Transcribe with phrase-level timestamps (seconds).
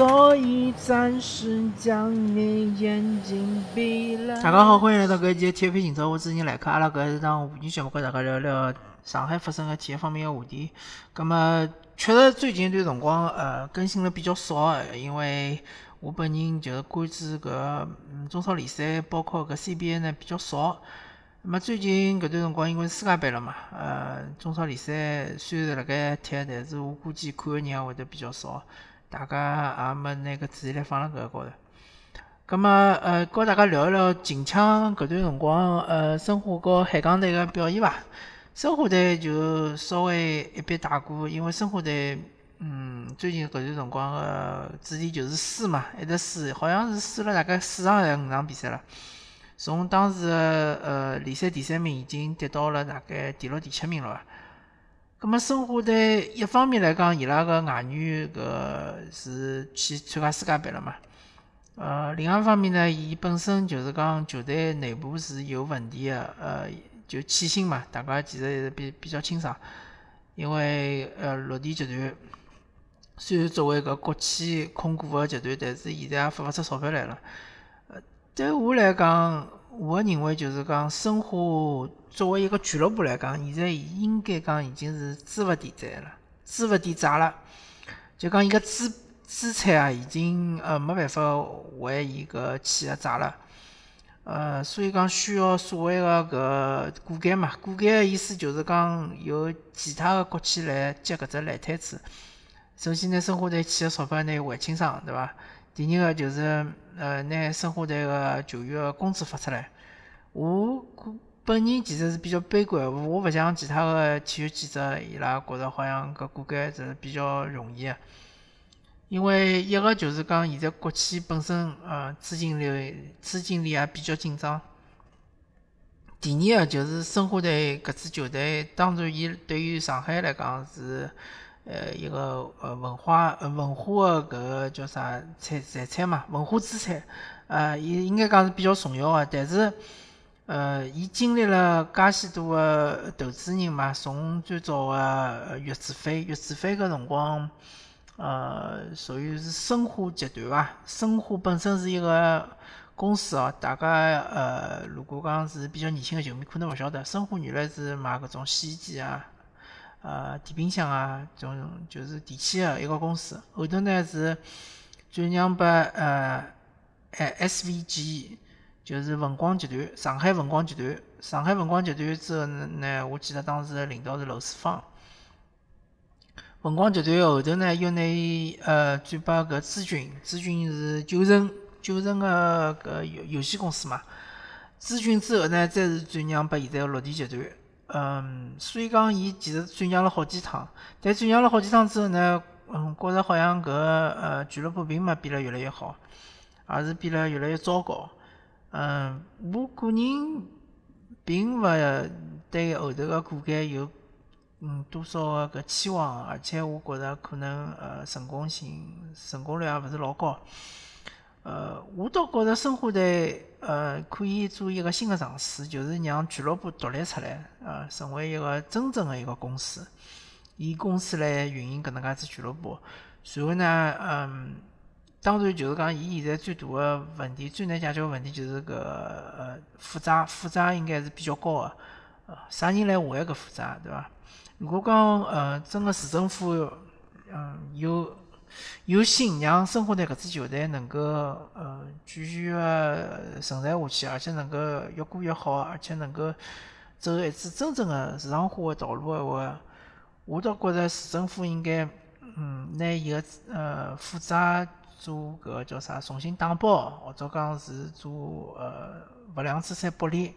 [0.00, 4.34] 所以暂时将你眼睛闭了。
[4.42, 6.70] 大家好，欢迎来到搿一期体育今朝，我主持人来客。
[6.70, 8.72] 阿拉搿是档无线节目，跟大家聊聊
[9.04, 10.70] 上海发生的体育方面的话题。
[11.12, 11.68] 葛么，
[11.98, 15.62] 确实最近一段辰光，呃，更新了比较少，因为
[16.00, 17.86] 我本人就是关注搿
[18.30, 20.80] 中超联赛，包括搿 CBA 呢比较少。
[21.42, 28.62] 那么最近搿段辰光，因为世界杯了嘛，呃，中超联赛虽然辣盖踢，但是我估计看的人也会得比较少。
[29.10, 31.50] 大家也没拿个注意力放辣搿个高头。
[32.46, 37.92] 葛末呃，告大家聊一聊近腔搿段辰光，呃，申花和海港队个表现伐？
[38.54, 42.22] 申花队就稍微一笔带过，因为申花队，
[42.60, 48.80] 嗯，最近搿段辰光个主题就是输嘛，一直输，好像是输了大概四场还是五场比赛了。
[49.56, 54.22] 从当时呃联赛第三名已经跌到了大概第六、第七名了伐？
[55.20, 60.94] 咁么申花队一方面来讲，伊拉个外援搿是去参加世界杯了嘛？
[61.76, 66.70] 呃，另外一方面呢，伊本身就是讲球队内部是有问题的，呃，
[67.06, 69.54] 就欠薪嘛，大家其实还是比比较清爽。
[70.36, 72.14] 因为呃，绿地集团
[73.18, 77.18] 虽然作为搿国企控股个集团，但是现在也发勿出钞票来了。
[77.88, 78.00] 呃，
[78.34, 81.88] 对我来讲，我认为就是讲申花。
[82.10, 86.12] 作为一个俱乐部来讲，现在应该讲已经是资不抵债了，
[86.44, 87.32] 资不抵债了。
[88.18, 88.92] 就讲伊个资
[89.24, 91.40] 资产啊，已经呃没办法
[91.78, 93.36] 还伊个欠个债了。
[94.24, 102.00] 呃，所以讲需要所谓个搿股改嘛，股改个意思就是讲由其他个国企来接搿只烂摊子。
[102.76, 105.32] 首先拿申花队欠个钞票拿伊还清爽，对伐？
[105.74, 106.66] 第二个就是
[106.98, 109.70] 呃拿申花队个球员个工资发出来。
[110.32, 110.84] 我
[111.44, 117.96] 本人其实是比较悲观，我勿像其他个体育记者，伊拉觉着好像搿股改是比较容易个，
[119.08, 124.60] 因为一个就是讲现在国企本身呃资金流资金链也比较紧张，
[126.20, 131.10] 第二个就是申花队搿支球队，当然伊对于上海来讲是
[131.64, 137.02] 呃一个呃文化呃文化个搿个叫啥财财产嘛，文化资产，
[137.48, 139.72] 呃伊应该讲是比较重要个，但是。
[140.46, 147.48] 呃，伊经历了介许多个投资人嘛，从最早个岳志飞，岳志飞搿辰光，
[148.16, 150.70] 呃，属于是申花集团伐？
[150.84, 152.48] 申花本身是一个
[152.96, 153.86] 公司哦，大家
[154.22, 159.24] 呃，如果讲是比较年轻个球迷，可能勿晓得，申花原来是卖搿种洗衣机啊、
[160.02, 163.40] 呃电冰箱啊，种就是电器个一个公司。
[163.52, 164.36] 后头呢是
[165.10, 166.44] 转让拨呃
[167.12, 168.36] ，SVG。
[168.82, 174.82] 就是文光集团，上海文光集团，上海文光集团之后呢，我记得当时的领导是娄世芳。
[176.62, 181.48] 文光集团后头呢，又拿伊呃转拨搿资讯，资讯是九成
[181.80, 184.02] 九成个搿有有限公司嘛。
[184.78, 187.40] 资讯之后呢，再是转让拨现在个绿地集团。
[187.92, 190.66] 嗯，所以讲伊其实转让了好几趟，
[191.00, 195.96] 但转让了好几趟之后呢，嗯，觉着好像搿呃俱乐部并没变得越来越好，
[196.66, 198.08] 而是变得越来越糟糕。
[198.70, 199.20] 嗯，
[199.52, 200.46] 我个人
[201.24, 202.10] 并勿
[202.50, 203.88] 对后头个股改有
[204.60, 210.38] 嗯多少个搿期望，而且我觉着可能呃成功性成功率也勿是老高。
[211.42, 219.86] 呃，我倒觉着申花队呃可以做一个新的尝试，就是让俱乐部独立出来，呃，成为一个真正的一个公司，
[220.56, 222.78] 以公司来运营搿能介只俱乐部。
[223.22, 224.54] 随后呢，嗯。
[225.22, 231.72] 当然，就是讲，伊现在最大的问题、最难解决的问题就是搿呃负债，负债应该是比较高的。
[232.24, 234.08] 呃，啥人来还搿负债，对伐？
[234.56, 236.72] 如果讲呃，整个市政府
[237.30, 238.16] 嗯有
[238.84, 244.58] 有心让申花队搿支球队能够呃继续个存在下去，而且能够
[244.94, 246.32] 越过越好，而且能够
[246.98, 249.60] 走一次真正的市场化的道路的话，
[250.24, 251.88] 我倒觉着市政府应该
[252.36, 254.66] 嗯拿伊个呃负债。
[255.02, 255.98] 做搿个叫啥？
[255.98, 259.00] 重新打包，或者讲是做呃
[259.34, 260.34] 勿良资产剥离，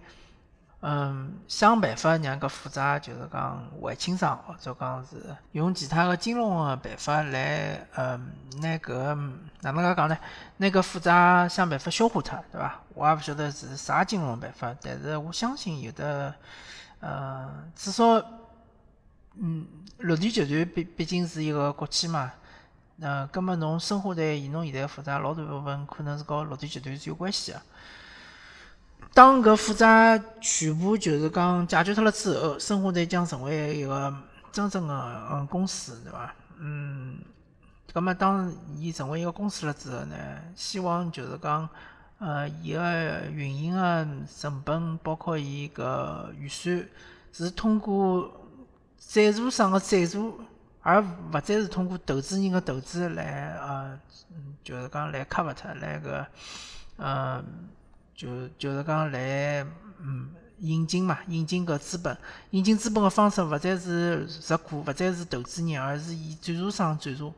[0.86, 9.16] 嗯，想办法让搿负债就是讲还清爽，或者讲是用其他个金融个办法来，嗯，拿搿
[9.62, 10.18] 哪能介讲呢？
[10.58, 12.82] 拿搿负债想办法消化脱，对伐？
[12.96, 16.36] 我也勿晓得是啥金融办法，但是我相信有的，
[17.00, 18.22] 呃，至少，
[19.36, 19.66] 嗯，
[20.00, 22.30] 绿地集团毕毕竟是一个国企嘛。
[23.00, 27.62] 呃，葛末侬申花队，以侬现在负债老大部分可能是和绿地集团是有关系个。
[29.14, 34.12] 当搿负债全部就是讲解决脱了之后，申花队将成为一个
[34.52, 36.34] 真正的嗯公司，对伐？
[36.58, 37.20] 嗯，
[37.94, 40.16] 葛末当伊成为一个公司了之后呢，
[40.56, 41.70] 希望就是讲，
[42.18, 46.84] 呃，伊个运营个成本，包括伊个预算，
[47.32, 48.32] 是通过
[48.98, 50.40] 赞助商个赞助，
[50.82, 54.00] 而勿再是通过投资人个投资来，呃，
[54.64, 56.26] 就是讲来 cover 脱，来个，
[56.98, 57.44] 呃，
[58.16, 59.66] 就就是讲来，
[60.00, 60.30] 嗯。
[60.60, 62.18] 引进嘛，引进搿资本，
[62.52, 67.34] 引进资本个方式勿再是入股，勿再是投资人，而是以赞助商赞助。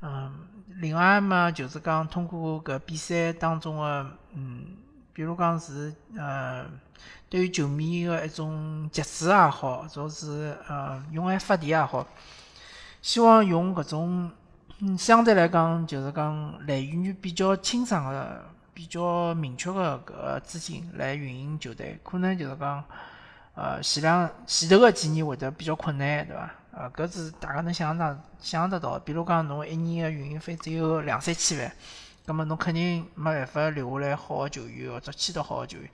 [0.00, 0.32] 嗯，
[0.76, 4.64] 另外嘛，就是讲通过搿比赛当中个，嗯，
[5.12, 6.64] 比如讲是呃，
[7.28, 12.08] 对于球迷个一种集资也好，或是呃用爱发电也好，
[13.02, 14.30] 希望用搿种
[14.78, 18.53] 嗯相对来讲就是讲来源于比较清爽个。
[18.74, 22.84] 比较明确个搿资金来运营球队，可能就是讲，
[23.54, 26.50] 呃，前两前头个几年会得比较困难，对伐？
[26.72, 28.98] 呃，搿是大家能想象想象得到。
[28.98, 31.72] 比如讲，侬一年个运营费只有两三千万，
[32.26, 35.88] 葛末侬肯定没办法留下来好个球员或者签到好个球员。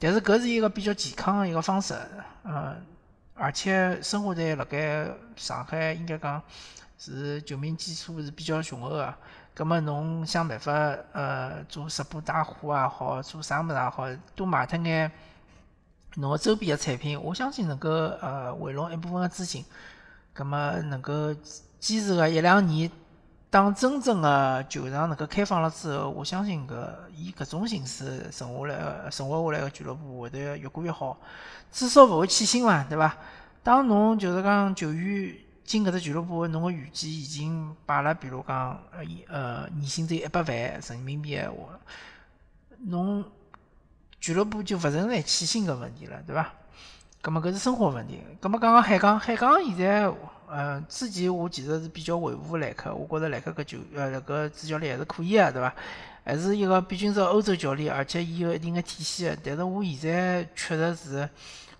[0.00, 1.94] 但是搿是一个比较健康个一个方式，
[2.42, 2.76] 呃，
[3.34, 6.42] 而且生活在辣盖上海，应该讲
[6.98, 9.14] 是球迷基础是比较雄厚个。
[9.54, 10.72] 葛末侬想办法，
[11.12, 15.08] 呃，做直播带货也好，做啥物事也好，多卖脱眼
[16.16, 19.64] 侬个周边个产品，我相信能够呃回笼一部分个资金。
[20.32, 21.32] 葛末能够
[21.78, 22.90] 坚持个一两年，
[23.48, 26.74] 当真正个球场能够开放了之后，我相信搿
[27.14, 31.16] 以搿种形式存下来、存活下来个俱乐部会得越过越好，
[31.70, 33.16] 至少勿会欠薪嘛，对伐？
[33.62, 35.43] 当侬就是讲球员。
[35.64, 41.78] 进搿只俱乐部，侬个预计已经摆了，比如讲，呃，呃，年薪只有一百万人民币闲话，
[42.78, 43.24] 侬
[44.20, 46.52] 俱乐部就勿存在欠薪搿问题了，对伐？
[47.20, 48.20] 葛末搿是生活问题。
[48.40, 50.12] 葛末讲讲海港，海港现在，
[50.46, 55.74] 呃，之前我其实是比较维护莱克，我觉着莱克搿球，呃，搿主教练还是可以个，对伐？
[56.26, 59.36] 还是一个毕竟是欧洲教练，而且伊有一定个体系个。
[59.42, 61.28] 但是我现在确实是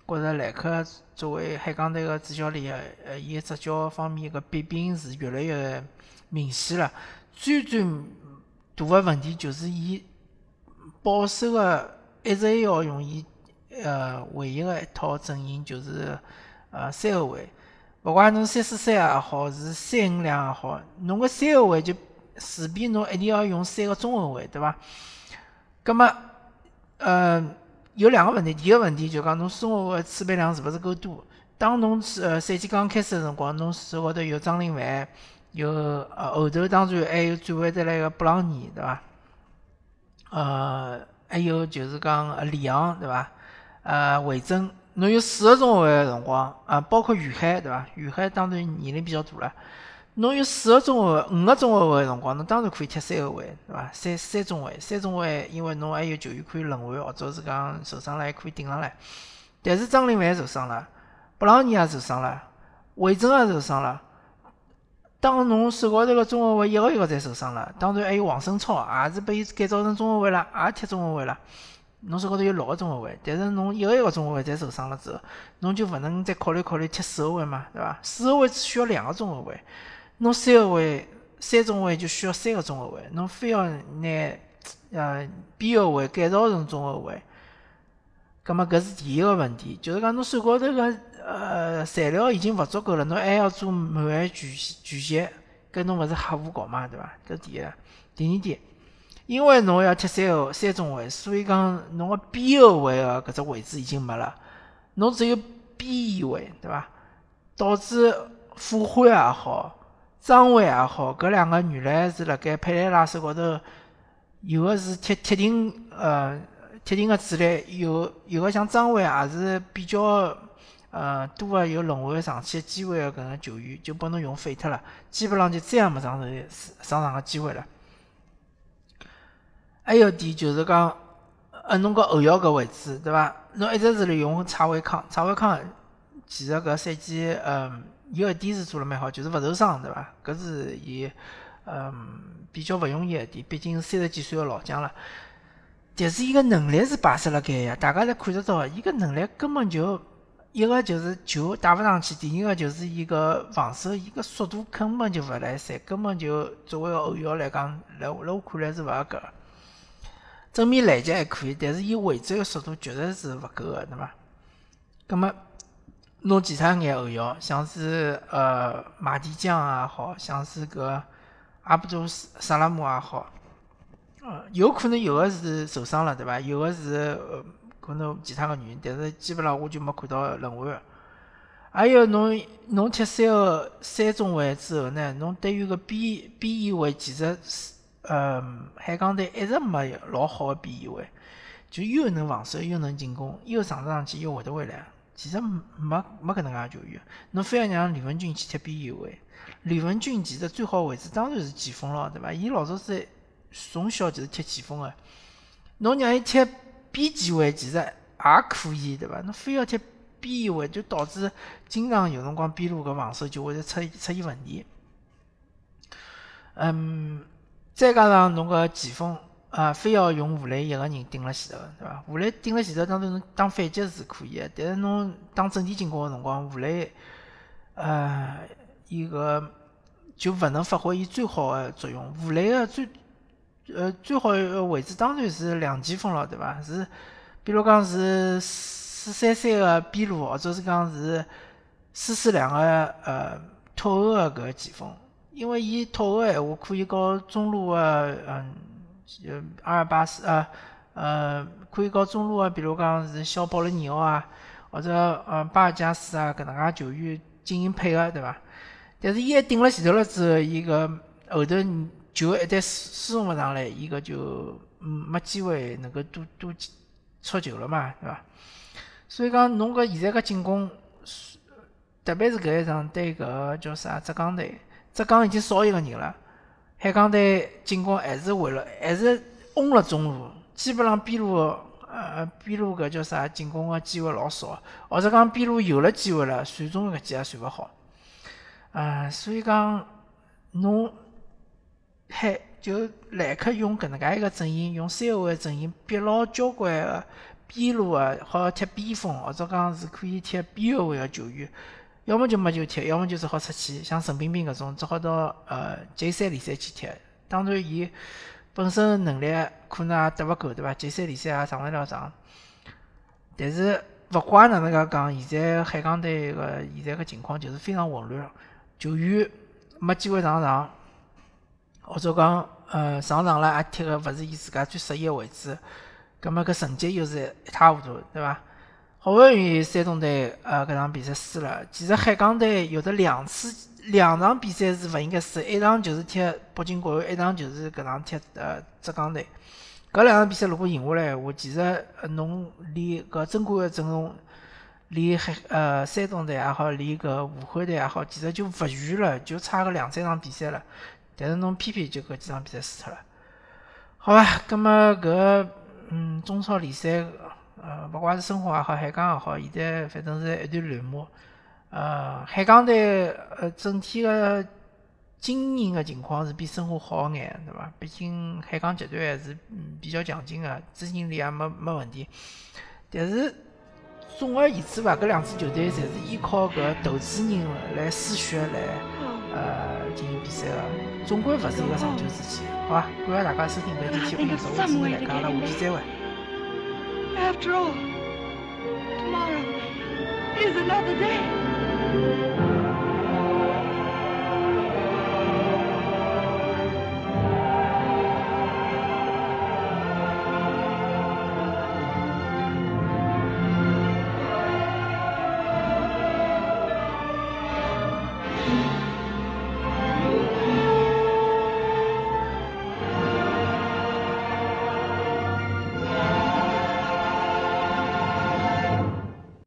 [0.07, 0.85] 觉着莱克。
[1.15, 5.81] 作为海港队个主教练，呃，伊执教方面个弊病是越来越
[6.27, 6.91] 明显了。
[7.31, 7.81] 最最
[8.75, 10.03] 大个问题就是伊
[11.01, 13.25] 保守个一直要用伊
[13.81, 16.19] 呃唯一个一套阵型，就是
[16.71, 17.47] 呃三后卫。
[18.03, 21.93] 勿管侬三四三也好，是三五两也好，侬个三后卫就
[22.35, 24.75] 势必侬一定要用三个中后卫，对伐？
[25.81, 26.13] 葛末，
[26.97, 27.55] 呃。
[27.95, 31.25] 有两个问题，第一个问题就讲侬生活个储备量是勿是够多？
[31.57, 35.07] 当侬呃赛季刚开始个辰光，侬手高头有张琳凡，
[35.53, 39.01] 有呃后头当然还有转会得来个布朗尼，对伐？
[40.29, 40.99] 呃，
[41.29, 43.31] 还有就是讲里昂，对伐？
[43.83, 47.85] 呃，魏征，侬有四个中后卫个辰光，啊，包括于海，对伐？
[47.95, 49.53] 于海当然年龄比较大了。
[50.15, 53.89] 侬有四个中后卫，五个中后卫个辰光，侬当然可以踢三后卫，对伐？
[53.91, 58.95] 三三中卫，三中卫，因为侬还有球员可以轮换，或者是讲受伤了还可以顶上来。
[59.61, 60.87] 但是张琳凡受伤了，
[61.37, 62.41] 布朗尼也受伤了，
[62.95, 64.01] 魏征也受伤了。
[65.19, 71.37] 当侬手高头个中后卫一个一个侪受伤了，当然还有王胜超，也是被改造成中后卫了，也踢中后卫了。
[72.01, 75.19] 侬手高头有六个中后卫，但是侬一个一个中后卫侪受伤了之后，
[75.59, 77.97] 侬就勿能再考虑考虑踢四后卫嘛，对伐？
[78.01, 79.59] 四后卫只需要两个中后卫。
[80.17, 81.07] 侬三后卫、
[81.39, 84.37] 三中位就需要三个中后卫，侬非要拿
[84.91, 87.21] 呃边后卫改造成中后卫，
[88.41, 94.49] 葛末搿是第一个问题，就是讲侬手高头个呃材料已经勿足够了，侬还要做满汉全
[94.83, 95.27] 全席，
[95.73, 97.11] 搿侬勿是瞎胡搞嘛，对伐？
[97.27, 97.65] 搿第一，
[98.15, 98.59] 第二点，
[99.25, 104.33] 因为侬要踢三后三中卫，所以讲侬个边后卫个搿只位置已经没了，
[104.93, 105.35] 侬只有
[105.75, 106.87] 边后卫，对伐？
[107.57, 108.15] 导致
[108.55, 109.77] 傅欢也好。
[110.25, 113.59] 张伟也好，搿两个原来是辣盖佩莱拉手高头，
[114.41, 116.35] 有个是铁铁定呃
[116.83, 120.35] 铁定个主力，有有个像张伟也是比较
[120.89, 126.27] 呃多个有轮换上去机会个搿个球员，就拨侬用废脱了，基本上就再也没上场
[126.81, 127.63] 上场个机会了。
[129.83, 130.91] 还有点就是讲，
[131.51, 133.31] 呃，侬个后腰搿位置对伐？
[133.53, 135.59] 侬一直是利用蔡伟康，蔡伟康
[136.25, 137.83] 其实搿赛季嗯。
[138.13, 140.13] 有一点是做了蛮好，就是勿受伤，对伐？
[140.23, 141.09] 搿是伊，
[141.65, 142.19] 嗯，
[142.51, 144.91] 比较勿容易一点，毕竟三十几岁个老将了。
[145.95, 149.99] 但是伊个能力是摆设辣盖呀，大家侪看得到，伊个能力根本就
[150.51, 157.69] 一个就是球打勿上去，第二个就是伊个防守，伊个速度根本就勿来三，根本就作为后腰来讲，
[157.99, 159.21] 辣辣我看来是勿合格。
[160.53, 164.13] 正面拦截还可以，但是伊回追个速度绝对是勿够个，对伐？
[165.07, 165.33] 葛末。
[166.27, 170.99] 侬其他眼后腰，像是呃马蒂江也好像是搿
[171.61, 173.31] 阿布杜萨拉姆也好，
[174.23, 176.39] 呃，有可能有的是受伤了，对伐？
[176.39, 177.45] 有的是呃
[177.79, 180.81] 可能其他个原因，但是基本上我就没看到轮换。
[181.69, 187.37] 还有侬侬踢三个三中卫之后呢，侬对于个边边翼位其实，
[188.01, 188.43] 呃，
[188.75, 191.07] 海港队一直没老好个边翼位，
[191.69, 194.87] 就又能防守又能进攻，又上得上去又会得回来。
[195.15, 199.19] 其实没没搿能介球员，侬非要让李文俊去踢边翼位，
[199.63, 202.31] 李文俊其实最好位置当然是前锋咯，对伐？
[202.31, 203.07] 伊老早子
[203.51, 204.93] 从小就是踢前锋个，
[205.79, 206.45] 侬让伊踢
[206.91, 209.21] 边前卫其实也可以，对伐？
[209.21, 209.79] 侬非要踢。
[210.17, 211.31] 边翼位就导致
[211.67, 214.65] 经常有辰光边路搿防守就会得出出现问题。
[216.55, 217.23] 嗯，
[217.75, 219.15] 再加上侬搿前锋
[219.55, 222.03] 啊，非要用吴磊一个人顶辣前头，对伐？
[222.07, 226.91] 吴磊顶辣前头，当然侬打反击是可以个，但是侬打阵地进攻个辰光，吴磊
[227.75, 228.37] 呃，
[228.89, 229.51] 伊个
[230.17, 232.13] 就勿能发挥伊最好个作用。
[232.23, 232.89] 吴磊个最
[233.73, 236.61] 呃最好个位置当然是两前锋了，对伐？
[236.61, 236.85] 是，
[237.43, 238.41] 比如讲是。
[239.05, 241.23] 四三三个边路，或者是讲是
[241.93, 243.39] 四四两个呃
[243.75, 244.91] 托后个搿个前锋，
[245.31, 248.51] 因为伊托后个闲话可以搞中路个嗯，
[249.63, 250.49] 阿尔巴斯啊，
[250.93, 254.27] 呃，可以搞中路个，比如讲是小保罗尼奥啊，
[254.71, 254.93] 或者
[255.27, 258.35] 呃巴尔加斯啊搿能介球员进行配合，对伐？
[258.99, 260.87] 但是伊一顶了前头了之后，伊个
[261.29, 261.55] 后头
[262.13, 266.53] 球一旦输送勿上来，伊个就嗯没机会能够多多
[267.21, 268.21] 出球了嘛，对伐？
[269.07, 270.69] 所以讲，侬搿现在搿进攻，
[272.03, 274.59] 特别是搿一场对搿叫啥浙江队，
[274.93, 276.15] 浙江已经少一个人了。
[276.85, 279.19] 海港队进攻还是为了，还是
[279.55, 281.33] 轰了中路，基本上边路
[281.91, 287.71] 呃边路搿叫啥进攻个机会老少，或者讲边路有了机会了，传中搿记也传勿好。
[288.71, 289.83] 啊，所以讲
[290.51, 290.93] 侬
[292.07, 297.03] 海就立刻用搿能介一个阵型，用三后卫阵型逼牢交关个。
[297.47, 301.47] 边路啊，好踢边锋，或者讲是可以踢边后卫个球员，
[302.05, 306.87] 要么就没球踢，要么就只好出去，像陈彬彬搿种，只好到呃 J 三联赛去踢。
[307.27, 307.89] 当然，伊
[308.53, 309.33] 本身能力
[309.67, 312.11] 可能也得勿够，对伐？J 三联赛也上勿了场。
[313.35, 313.83] 但是
[314.13, 318.29] 勿怪哪能介讲，现在海港队个现在个情况就是非常混乱，
[318.77, 319.29] 球员
[319.79, 320.69] 没机会上场，
[321.81, 325.57] 或者讲呃上场了也踢个勿是伊自家最适意个位置。
[326.21, 328.39] 葛末搿成绩又是一塌糊涂，对伐？
[329.05, 333.53] 好不容易山东队呃搿场比赛输了，其实海港队有的两次
[333.91, 336.19] 两场比赛是勿应该输，一场就是踢
[336.55, 339.27] 北京国安，一场就是搿场踢呃浙江队。
[339.93, 344.11] 搿两场比赛如果赢下来，话其实侬离搿争冠的阵容，
[344.87, 350.63] 离海呃山东队也好，离搿武汉队也好，其实就勿远了，就差个两三场比赛了。
[351.15, 352.99] 但是侬偏偏就搿几场比赛输脱了，
[353.99, 354.41] 好吧？
[354.47, 355.47] 葛末搿。
[355.89, 357.05] 嗯，中超联赛，
[357.61, 361.07] 呃，勿管是申花也好，海港也好，现在反正是一段乱麻。
[361.69, 364.45] 呃，海港队呃整体个
[365.19, 367.71] 经营个情况是比申花好眼，对伐？
[367.79, 372.07] 毕竟海港集团还是嗯比较强劲个，资金链也没没问题。
[372.91, 373.33] 但是
[374.17, 377.45] 总而言之伐，搿两支球队侪是依靠搿投资人
[377.75, 378.59] 来输血来
[379.33, 380.61] 呃进行比赛个，
[381.05, 382.43] 总归勿是一个长久之计。
[382.69, 385.94] 好伐，感谢大家收听本期节目，我是来讲，阿拉下期再会。
[387.25, 387.73] After all,
[388.99, 389.41] tomorrow
[390.37, 392.44] is another day.